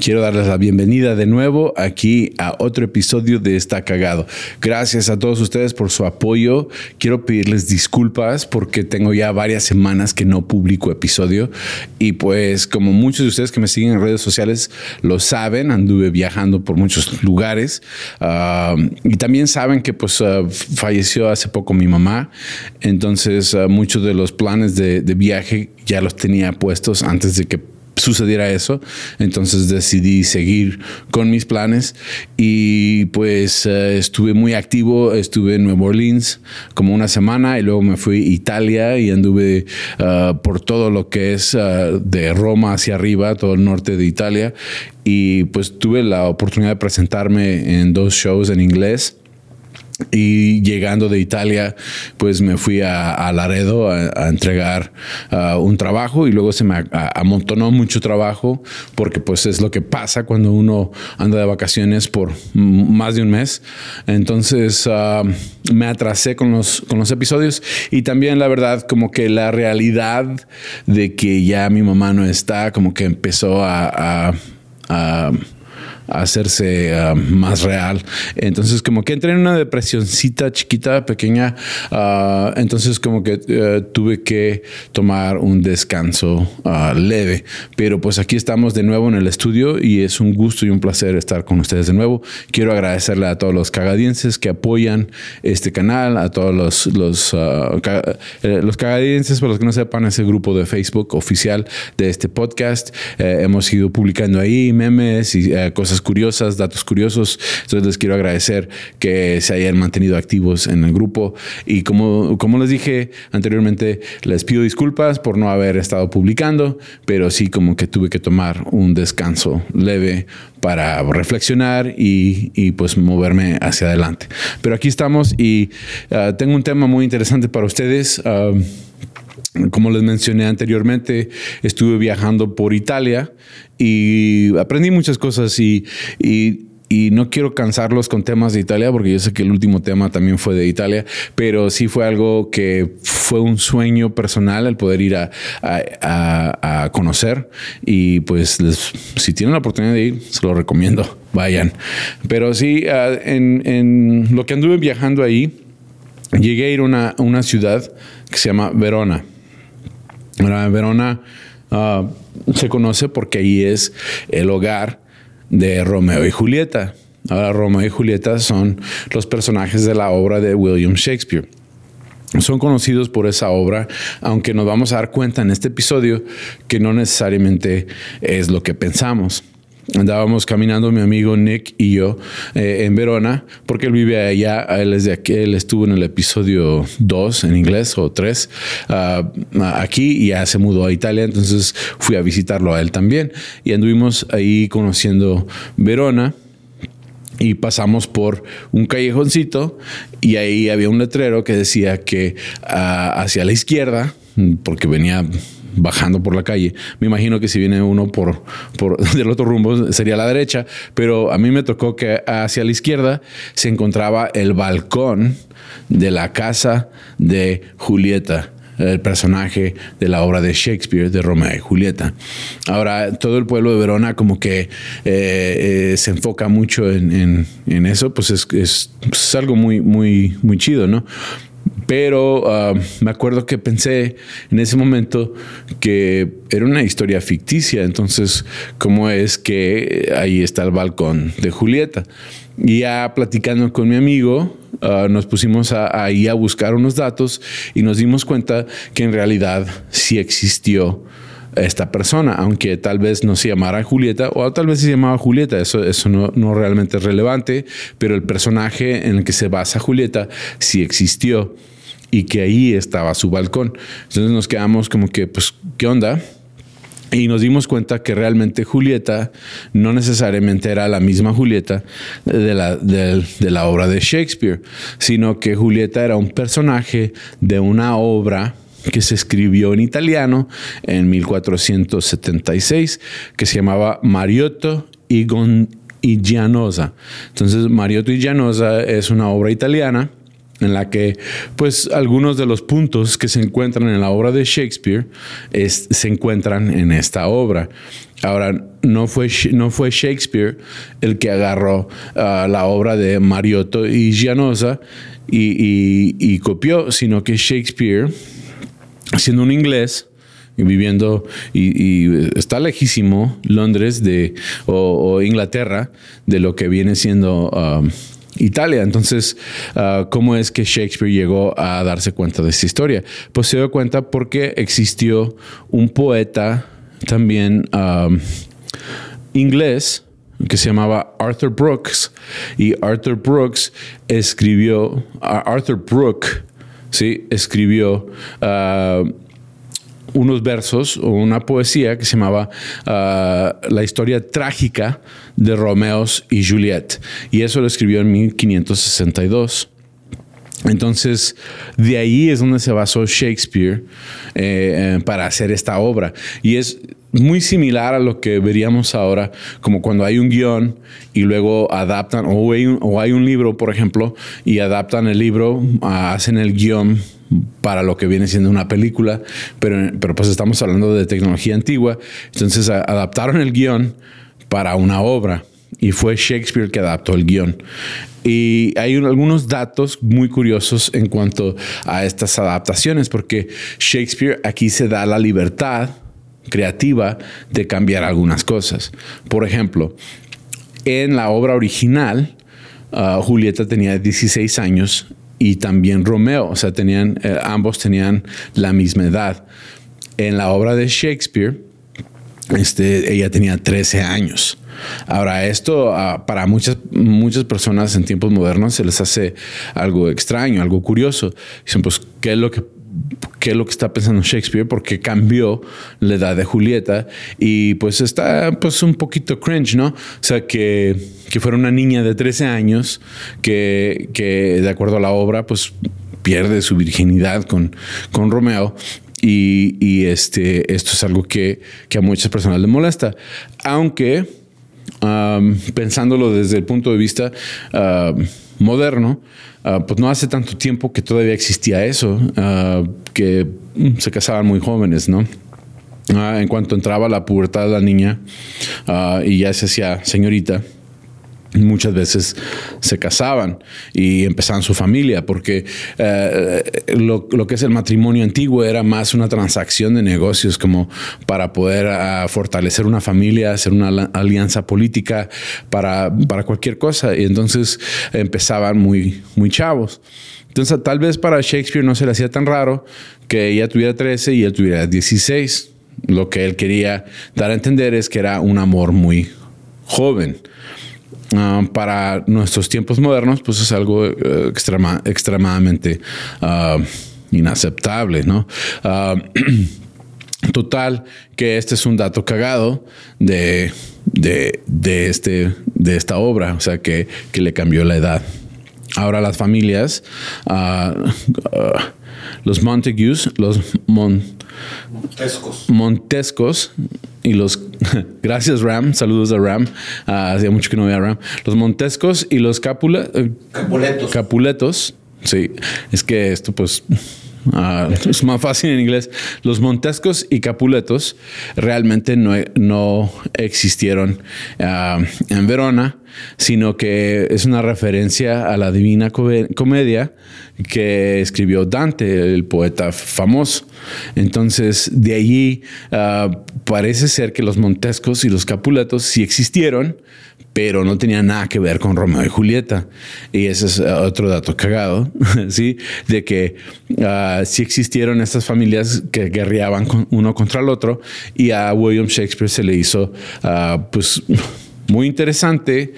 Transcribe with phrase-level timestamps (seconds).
[0.00, 4.26] Quiero darles la bienvenida de nuevo aquí a otro episodio de Está Cagado.
[4.60, 6.68] Gracias a todos ustedes por su apoyo.
[6.98, 11.50] Quiero pedirles disculpas porque tengo ya varias semanas que no publico episodio
[11.98, 14.70] y pues como muchos de ustedes que me siguen en redes sociales
[15.02, 17.82] lo saben, anduve viajando por muchos lugares
[18.20, 22.30] ah, y también saben que pues ah, falleció hace poco mi mamá.
[22.80, 27.44] Entonces ah, muchos de los planes de, de viaje ya los tenía puestos antes de
[27.44, 28.80] que sucediera eso.
[29.18, 31.94] Entonces decidí seguir con mis planes
[32.36, 36.40] y pues eh, estuve muy activo, estuve en Nueva Orleans
[36.74, 39.66] como una semana y luego me fui a Italia y anduve
[39.98, 44.04] eh, por todo lo que es eh, de Roma hacia arriba, todo el norte de
[44.04, 44.54] Italia
[45.04, 49.16] y pues tuve la oportunidad de presentarme en dos shows en inglés
[50.10, 51.76] y llegando de Italia,
[52.16, 54.92] pues me fui a, Laredo a, entregar
[55.30, 58.62] uh, un trabajo y luego se me amontonó mucho trabajo
[58.94, 63.30] porque pues es lo que pasa cuando uno anda de vacaciones por más de un
[63.30, 63.62] mes.
[64.06, 65.26] Entonces uh,
[65.72, 70.26] me atrasé con los, con los episodios y también la verdad como que la realidad
[70.86, 74.34] de que ya mi mamá no está como que empezó a
[76.08, 78.02] hacerse ah, más real.
[78.36, 81.54] Entonces como que entré en una depresioncita chiquita, pequeña.
[81.90, 87.44] Ah, entonces como que eh, tuve que tomar un descanso ah, leve.
[87.76, 90.80] Pero pues aquí estamos de nuevo en el estudio y es un gusto y un
[90.80, 92.22] placer estar con ustedes de nuevo.
[92.50, 95.10] Quiero agradecerle a todos los cagadienses que apoyan
[95.42, 100.24] este canal, a todos los, los, eh, los cagadienses, para los que no sepan, ese
[100.24, 102.94] grupo de Facebook oficial de este podcast.
[103.18, 107.38] Eh, hemos ido publicando ahí memes y cosas curiosas, datos curiosos.
[107.62, 111.34] Entonces les quiero agradecer que se hayan mantenido activos en el grupo.
[111.66, 117.30] Y como, como les dije anteriormente, les pido disculpas por no haber estado publicando, pero
[117.30, 120.26] sí como que tuve que tomar un descanso leve
[120.60, 124.26] para reflexionar y, pues moverme hacia adelante.
[124.62, 125.70] Pero aquí estamos y
[126.10, 128.22] ah, tengo un tema muy interesante para ustedes.
[128.24, 128.52] Ah,
[129.70, 131.28] como les mencioné anteriormente,
[131.62, 133.32] estuve viajando por Italia
[133.78, 135.84] y aprendí muchas cosas y,
[137.10, 140.36] no quiero cansarlos con temas de Italia porque yo sé que el último tema también
[140.36, 145.16] fue de Italia, pero sí fue algo que fue un sueño personal el poder ir
[145.16, 147.48] a, conocer
[147.86, 148.58] y pues
[149.16, 151.72] si tienen la oportunidad de ir, se lo recomiendo, vayan.
[152.28, 155.62] Pero sí, ah, en, lo que anduve viajando ahí,
[156.38, 157.90] llegué a ir a una ciudad
[158.30, 159.24] que se llama Verona.
[160.38, 161.20] Verona
[161.70, 162.08] ah,
[162.54, 163.92] se conoce porque ahí es
[164.28, 165.00] el hogar
[165.50, 166.94] de Romeo y Julieta.
[167.28, 168.80] Ahora, Romeo y Julieta son
[169.12, 171.48] los personajes de la obra de William Shakespeare.
[172.38, 173.88] Son conocidos por esa obra,
[174.22, 176.24] aunque nos vamos a dar cuenta en este episodio
[176.66, 177.86] que no necesariamente
[178.22, 179.44] es lo que pensamos
[179.94, 182.18] andábamos caminando mi amigo Nick y yo
[182.54, 186.02] eh, en Verona, porque él vive allá, él es de aquí, él estuvo en el
[186.02, 188.50] episodio 2 en inglés o 3
[188.88, 189.32] ah,
[189.74, 193.32] aquí y ya se mudó a Italia, entonces fui a visitarlo a él también.
[193.64, 196.34] Y anduvimos ahí conociendo Verona
[197.38, 199.78] y pasamos por un callejoncito
[200.20, 204.14] y ahí había un letrero que decía que ah, hacia la izquierda,
[204.62, 205.24] porque venía
[205.76, 206.74] bajando por la calle.
[207.00, 208.42] Me imagino que si viene uno por,
[208.76, 212.70] por del otro rumbo sería la derecha, pero a mí me tocó que hacia la
[212.70, 213.22] izquierda
[213.54, 215.36] se encontraba el balcón
[215.88, 216.88] de la casa
[217.18, 222.14] de Julieta el personaje de la obra de Shakespeare de Romeo y Julieta.
[222.68, 224.68] Ahora, todo el pueblo de Verona como que eh,
[225.04, 230.86] eh, se enfoca mucho en, eso, pues es, es, es, algo muy, muy, muy chido,
[230.86, 231.04] ¿no?
[231.86, 234.16] Pero ah, me acuerdo que pensé
[234.50, 235.34] en ese momento
[235.80, 237.82] que era una historia ficticia.
[237.82, 238.44] Entonces,
[238.78, 242.04] ¿cómo es que ahí está el balcón de Julieta?
[242.56, 247.40] Y ya platicando con mi amigo, ah, nos pusimos ahí a buscar unos datos
[247.74, 251.02] y nos dimos cuenta que en realidad sí existió
[251.56, 255.58] esta persona, aunque tal vez no se llamara Julieta o tal vez se llamaba Julieta,
[255.58, 257.66] eso, eso no, no realmente es relevante,
[257.98, 260.28] pero el personaje en el que se basa Julieta
[260.58, 261.54] sí existió
[262.10, 263.76] y que ahí estaba su balcón.
[264.04, 266.20] Entonces nos quedamos como que, pues, ¿qué onda?
[267.12, 269.32] Y nos dimos cuenta que realmente Julieta
[269.74, 271.84] no necesariamente era la misma Julieta
[272.24, 274.62] de la, de, la obra de Shakespeare,
[274.98, 278.54] sino que Julieta era un personaje de una obra
[278.90, 280.48] que se escribió en italiano
[280.82, 283.00] en 1476,
[283.36, 285.26] que se llamaba Mariotto y,
[286.00, 286.94] y Gianosa.
[287.28, 290.10] Entonces, Mariotto y Gianosa es una obra italiana
[290.60, 291.18] en la que
[291.56, 295.06] pues algunos de los puntos que se encuentran en la obra de Shakespeare
[295.68, 297.68] se encuentran en esta obra.
[298.22, 300.58] Ahora, no fue, no fue Shakespeare
[301.00, 304.80] el que agarró ah, la obra de Mariotto y Gianosa
[305.28, 308.08] y, copió, sino que Shakespeare,
[309.18, 310.08] siendo un inglés,
[310.56, 314.34] viviendo y, está lejísimo Londres de,
[314.66, 315.90] o, Inglaterra
[316.26, 317.82] de lo que viene siendo ah,
[318.36, 318.82] Italia.
[318.82, 319.36] Entonces,
[319.74, 323.04] ah, ¿cómo es que Shakespeare llegó a darse cuenta de esta historia?
[323.32, 325.36] Pues se dio cuenta porque existió
[325.70, 326.66] un poeta
[327.06, 328.08] también ah,
[329.32, 330.04] inglés
[330.48, 332.12] que se llamaba Arthur Brooks
[332.58, 333.72] y Arthur Brooks
[334.08, 336.42] escribió, Arthur Brooke,
[336.92, 338.06] sí, escribió
[338.40, 339.12] uh,
[340.14, 342.50] unos versos o una poesía que se llamaba
[342.86, 345.00] ah, La historia trágica
[345.36, 347.00] de Romeos y Juliet.
[347.30, 349.70] Y eso lo escribió en 1562.
[350.64, 351.34] Entonces,
[351.76, 353.84] de ahí es donde se basó Shakespeare
[354.34, 356.12] eh, eh, para hacer esta obra.
[356.42, 356.78] Y es
[357.12, 359.30] muy similar a lo que veríamos ahora,
[359.60, 360.76] como cuando hay un guion
[361.12, 365.18] y luego adaptan, o hay un, o hay un libro, por ejemplo, y adaptan el
[365.18, 366.98] libro, ah, hacen el guion
[367.60, 369.22] para lo que viene siendo una película,
[369.58, 371.98] pero, pero pues estamos hablando de tecnología antigua,
[372.32, 373.94] entonces adaptaron el guion
[374.48, 375.44] para una obra
[375.78, 377.62] y fue Shakespeare que adaptó el guion.
[378.24, 384.86] Y hay algunos datos muy curiosos en cuanto a estas adaptaciones, porque Shakespeare aquí se
[384.86, 385.90] da la libertad
[386.48, 387.18] creativa
[387.50, 388.92] de cambiar algunas cosas.
[389.28, 389.96] Por ejemplo,
[390.84, 392.36] en la obra original,
[392.92, 395.06] ah, Julieta tenía 16 años
[395.38, 399.44] y también Romeo, o sea, tenían, eh, ambos tenían la misma edad.
[400.16, 401.60] En la obra de Shakespeare,
[402.56, 404.58] este, ella tenía 13 años.
[405.06, 409.34] Ahora, esto ah, para muchas, muchas personas en tiempos modernos se les hace
[409.74, 411.34] algo extraño, algo curioso.
[411.64, 412.62] Dicen, pues, ¿qué es lo que
[413.42, 415.62] qué es lo que está pensando Shakespeare, porque cambió
[415.98, 417.08] la edad de Julieta
[417.40, 419.88] y pues está pues un poquito cringe, ¿no?
[419.88, 420.96] O sea, que,
[421.28, 423.00] que fuera una niña de 13 años
[423.42, 425.72] que, que, de acuerdo a la obra pues
[426.22, 427.74] pierde su virginidad con,
[428.12, 428.76] con Romeo
[429.20, 433.16] y, y, este, esto es algo que, que, a muchas personas les molesta.
[433.64, 434.24] Aunque,
[435.74, 437.32] pensándolo desde el punto de vista
[438.62, 439.20] moderno,
[439.64, 442.82] Ah, pues no hace tanto tiempo que todavía existía eso, ah,
[443.12, 445.24] que mm, se casaban muy jóvenes, ¿no?
[446.14, 448.18] Ah, en cuanto entraba la pubertad la niña
[449.24, 450.62] y ya se hacía señorita,
[451.54, 452.36] muchas veces
[452.80, 453.62] se casaban
[453.92, 455.64] y empezaban su familia, porque
[455.98, 456.62] eh,
[456.96, 460.88] lo, que es el matrimonio antiguo era más una transacción de negocios como
[461.26, 465.28] para poder ah, fortalecer una familia, hacer una alianza política
[465.70, 467.16] para, para cualquier cosa.
[467.16, 467.78] Y entonces
[468.12, 470.00] empezaban muy, muy chavos.
[470.48, 472.84] Entonces tal vez para Shakespeare no se le hacía tan raro
[473.26, 475.70] que ella tuviera 13 y él tuviera 16.
[476.08, 477.04] Lo que él quería
[477.34, 479.30] dar a entender es que era un amor muy
[479.86, 480.36] joven.
[481.34, 486.00] Ah, para nuestros tiempos modernos, pues es algo eh, extrema, extremadamente
[486.40, 486.78] ah,
[487.30, 488.46] inaceptable, ¿no?
[488.84, 489.14] Ah,
[490.52, 491.04] total,
[491.36, 492.84] que este es un dato cagado
[493.18, 493.72] de,
[494.04, 498.22] de, este, de esta obra, o sea, que, que le cambió la edad.
[498.96, 500.04] Ahora las familias,
[502.44, 505.64] los Montagues, los Montescos.
[505.68, 506.72] Montescos
[507.22, 507.60] y los.
[508.22, 508.94] Gracias, Ram.
[508.94, 509.66] Saludos a Ram.
[510.06, 511.18] Ah, hacía mucho que no veía Ram.
[511.44, 514.10] Los Montescos y los Capula, eh, Capuletos.
[514.10, 514.94] Capuletos.
[515.24, 515.52] Sí,
[515.92, 516.82] es que esto, pues.
[517.52, 519.10] Ah, es más fácil en inglés.
[519.42, 521.16] Los Montescos y Capuletos
[521.56, 524.22] realmente no, no existieron
[524.60, 525.96] ah, en Verona,
[526.36, 530.12] sino que es una referencia a la Divina Comedia
[530.68, 533.66] que escribió Dante, el poeta famoso.
[534.14, 536.30] Entonces, de allí ah,
[536.64, 539.96] parece ser que los Montescos y los Capuletos sí existieron,
[540.52, 542.86] pero no tenían nada que ver con Romeo y Julieta.
[543.32, 545.10] Y ese es otro dato cagado,
[545.48, 545.78] ¿sí?
[546.08, 546.56] De que
[546.90, 551.00] uh, sí existieron estas familias que guerreaban uno contra el otro
[551.34, 554.22] y a William Shakespeare se le hizo, ah, pues,
[554.88, 555.94] muy interesante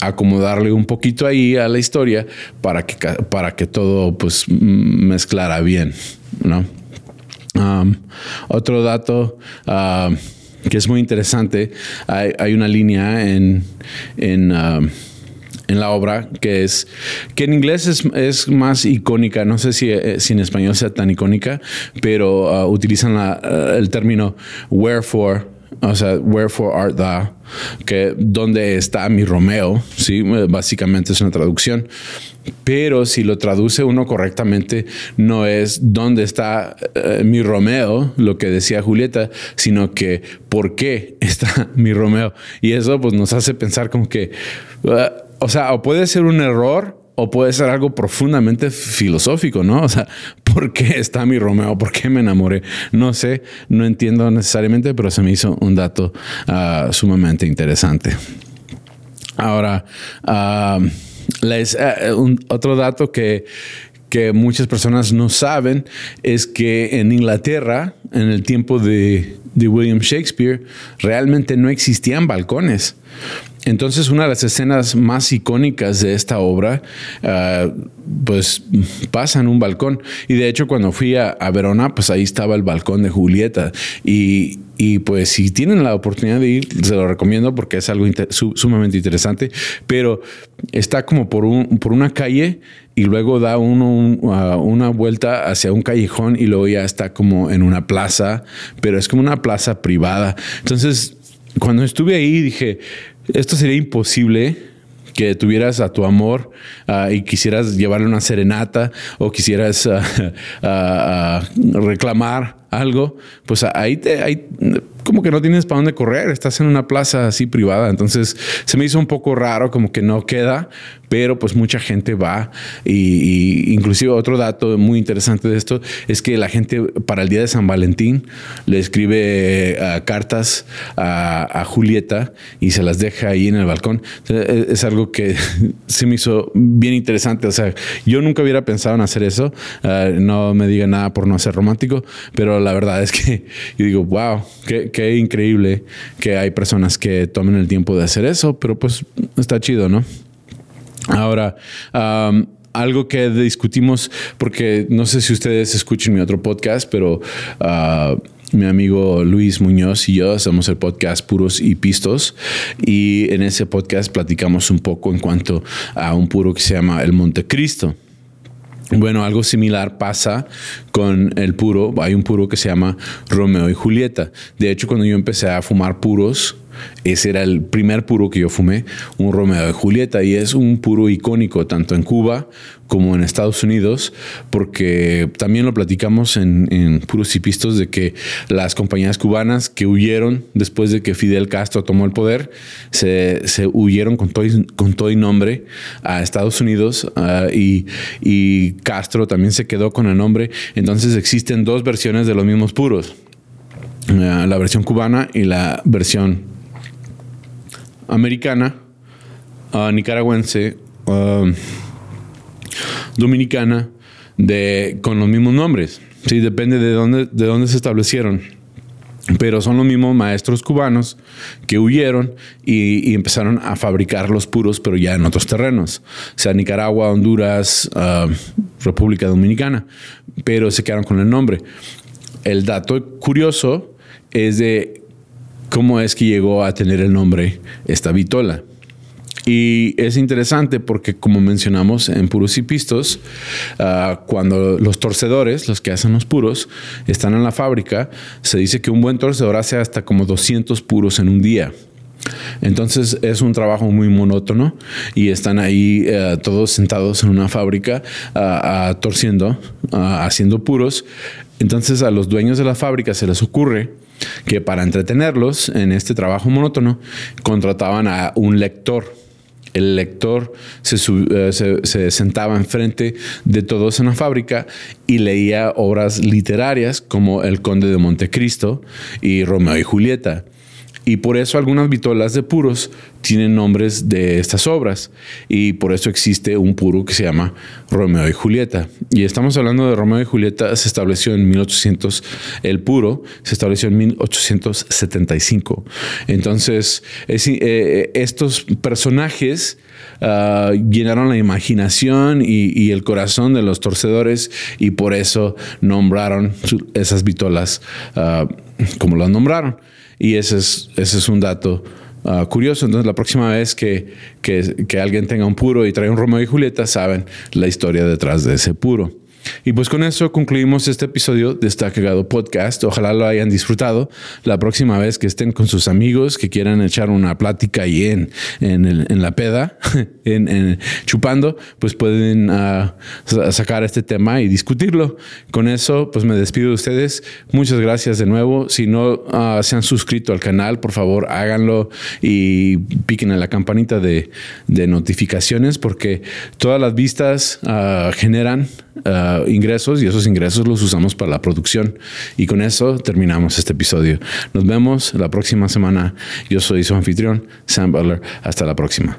[0.00, 2.26] acomodarle un poquito ahí a la historia
[2.60, 5.94] para que, para que todo pues mezclara bien,
[6.42, 6.64] ¿no?
[7.54, 7.94] Um,
[8.48, 9.38] otro dato,
[10.68, 11.72] que es muy interesante.
[12.06, 13.64] Hay, una línea en,
[14.16, 14.88] en, um,
[15.68, 16.86] en, la obra que es
[17.34, 21.10] que en inglés es, es más icónica, no sé si, eh, en español sea tan
[21.10, 21.60] icónica,
[22.00, 24.36] pero uh, utilizan la, uh, el término
[24.70, 25.53] wherefore
[25.88, 27.34] o sea, wherefore art thou,
[27.84, 31.88] que dónde está mi Romeo, sí, básicamente es una traducción.
[32.62, 34.84] Pero si lo traduce uno correctamente,
[35.16, 41.16] no es dónde está eh, mi Romeo, lo que decía Julieta, sino que por qué
[41.20, 42.34] está mi Romeo.
[42.60, 44.32] Y eso pues nos hace pensar como que,
[44.82, 49.82] uh, o sea, o puede ser un error o puede ser algo profundamente filosófico, ¿no?
[49.82, 50.08] O sea,
[50.42, 51.78] ¿por qué está mi Romeo?
[51.78, 52.62] ¿Por qué me enamoré?
[52.92, 56.12] No sé, no entiendo necesariamente, pero se me hizo un dato
[56.48, 58.16] ah, sumamente interesante.
[59.36, 59.84] Ahora,
[60.26, 60.84] uh,
[61.42, 61.76] les,
[62.16, 63.44] un, otro dato que,
[64.08, 65.84] que muchas personas no saben
[66.22, 70.62] es que en Inglaterra, en el tiempo de, de William Shakespeare,
[70.98, 72.96] realmente no existían balcones.
[73.64, 76.82] Entonces, una de las escenas más icónicas de esta obra,
[77.22, 77.70] uh,
[78.24, 78.62] pues
[79.10, 80.02] pasa en un balcón.
[80.28, 83.72] Y de hecho, cuando fui a, Verona, pues ahí estaba el balcón de Julieta.
[84.04, 88.06] Y, y, pues si tienen la oportunidad de ir, se lo recomiendo porque es algo
[88.28, 89.50] sumamente interesante.
[89.86, 90.20] Pero
[90.72, 92.60] está como por, un, por una calle
[92.94, 97.62] y luego da uno una vuelta hacia un callejón y luego ya está como en
[97.62, 98.44] una plaza,
[98.80, 100.36] pero es como una plaza privada.
[100.60, 101.16] Entonces,
[101.58, 102.78] cuando estuve ahí dije,
[103.32, 104.74] esto sería imposible
[105.14, 106.50] que tuvieras a tu amor
[106.88, 110.00] uh, y quisieras llevarle una serenata o quisieras uh,
[110.62, 113.16] uh, reclamar algo,
[113.46, 114.48] pues ahí te, ahí
[115.04, 118.76] como que no tienes para dónde correr, estás en una plaza así privada, entonces se
[118.76, 120.68] me hizo un poco raro, como que no queda,
[121.08, 122.50] pero pues mucha gente va
[122.84, 127.40] y, inclusive otro dato muy interesante de esto es que la gente para el día
[127.40, 128.26] de San Valentín
[128.64, 130.64] le escribe uh, cartas
[130.96, 134.02] a, Julieta y se las deja ahí en el balcón.
[134.28, 135.36] E, es, algo que
[135.86, 137.74] se me hizo bien interesante, o sea,
[138.06, 141.54] yo nunca hubiera pensado en hacer eso, uh, no me diga nada por no ser
[141.54, 143.44] romántico, pero la verdad es que
[143.78, 145.84] yo digo, wow, qué increíble
[146.20, 149.04] que hay personas que tomen el tiempo de hacer eso, pero pues
[149.36, 150.04] está chido, ¿no?
[151.08, 151.56] Ahora,
[152.74, 157.20] algo que discutimos, porque no sé si ustedes escuchen mi otro podcast, pero
[157.60, 158.20] uh,
[158.52, 162.34] mi amigo Luis Muñoz y yo hacemos el podcast Puros y Pistos
[162.84, 165.64] y en ese podcast platicamos un poco en cuanto
[165.94, 167.94] a un puro que se llama el Montecristo.
[168.90, 170.46] Bueno, algo similar pasa
[170.92, 171.94] con el puro.
[172.00, 172.96] Hay un puro que se llama
[173.30, 174.30] Romeo y Julieta.
[174.58, 176.56] De hecho, cuando yo empecé a fumar puros,
[177.04, 178.84] ese era el primer puro que yo fumé,
[179.18, 182.48] un Romeo de Julieta, y es un puro icónico tanto en Cuba
[182.86, 184.12] como en Estados Unidos,
[184.50, 188.14] porque también lo platicamos en, Puros y Pistos de que
[188.48, 192.50] las compañías cubanas que huyeron después de que Fidel Castro tomó el poder,
[192.90, 194.44] se, huyeron con todo,
[194.76, 195.64] con todo y nombre
[196.02, 197.86] a Estados Unidos ah, y,
[198.20, 200.50] y Castro también se quedó con el nombre.
[200.74, 203.14] Entonces existen dos versiones de los mismos puros,
[204.08, 206.53] ah, la versión cubana y la versión
[208.08, 208.76] americana,
[209.92, 210.76] nicaragüense,
[213.16, 213.88] dominicana,
[214.36, 216.00] de, con los mismos nombres.
[216.26, 218.40] Sí, depende de dónde, de dónde se establecieron.
[219.38, 221.16] Pero son los mismos maestros cubanos
[221.66, 222.34] que huyeron
[222.64, 226.02] y, empezaron a fabricar los puros, pero ya en otros terrenos.
[226.36, 228.28] O sea, Nicaragua, Honduras, ah,
[228.82, 229.86] República Dominicana.
[230.44, 231.60] Pero se quedaron con el nombre.
[232.44, 233.94] El dato curioso
[234.30, 235.03] es de
[235.74, 238.62] cómo es que llegó a tener el nombre esta vitola.
[239.44, 243.18] Y es interesante porque, como mencionamos en Puros y Pistos,
[243.80, 246.68] ah, cuando los torcedores, los que hacen los puros,
[247.08, 248.08] están en la fábrica,
[248.40, 251.72] se dice que un buen torcedor hace hasta como 200 puros en un día.
[252.62, 254.76] Entonces es un trabajo muy monótono
[255.16, 258.02] y están ahí eh, todos sentados en una fábrica
[258.36, 259.58] ah, ah, torciendo,
[259.90, 261.04] haciendo puros.
[261.58, 264.03] Entonces a los dueños de la fábrica se les ocurre
[264.46, 266.98] que para entretenerlos en este trabajo monótono
[267.42, 269.14] contrataban a un lector.
[269.72, 270.52] El lector
[270.82, 270.96] se,
[271.30, 274.68] eh, se, sentaba enfrente de todos en la fábrica
[275.08, 278.82] y leía obras literarias como El Conde de Montecristo
[279.20, 280.44] y Romeo y Julieta.
[281.04, 285.10] Y por eso algunas vitolas de puros tienen nombres de estas obras.
[285.48, 287.54] Y por eso existe un puro que se llama
[287.90, 288.88] Romeo y Julieta.
[289.10, 292.24] Y estamos hablando de Romeo y Julieta, se estableció en 1800,
[292.62, 295.84] el puro se estableció en 1875.
[296.26, 299.78] Entonces, eh, estos personajes
[300.20, 306.52] ah, llenaron la imaginación y, el corazón de los torcedores y por eso nombraron
[306.94, 307.82] esas vitolas
[308.14, 308.46] ah,
[308.98, 309.76] como las nombraron.
[310.18, 311.82] Y ese es, ese es un dato
[312.24, 312.86] ah, curioso.
[312.86, 316.40] Entonces, la próxima vez que, que, que alguien tenga un puro y trae un Romeo
[316.40, 319.23] y Julieta, saben la historia detrás de ese puro.
[319.64, 322.84] Y pues con eso concluimos este episodio de Está Cagado Podcast.
[322.84, 324.10] Ojalá lo hayan disfrutado.
[324.44, 328.30] La próxima vez que estén con sus amigos, que quieran echar una plática ahí en,
[328.60, 329.78] en, la peda,
[330.24, 332.96] en, chupando, pues pueden ah,
[333.50, 335.16] sacar este tema y discutirlo.
[335.50, 337.22] Con eso, pues me despido de ustedes.
[337.52, 338.68] Muchas gracias de nuevo.
[338.68, 343.48] Si no ah, se han suscrito al canal, por favor háganlo y piquen a la
[343.48, 344.30] campanita de,
[344.66, 346.22] notificaciones porque
[346.58, 348.68] todas las vistas ah, generan
[349.46, 351.98] ingresos y esos ingresos los usamos para la producción.
[352.36, 354.18] Y con eso terminamos este episodio.
[354.52, 356.14] Nos vemos la próxima semana.
[356.48, 358.20] Yo soy su anfitrión, Sam Butler.
[358.42, 359.18] Hasta la próxima.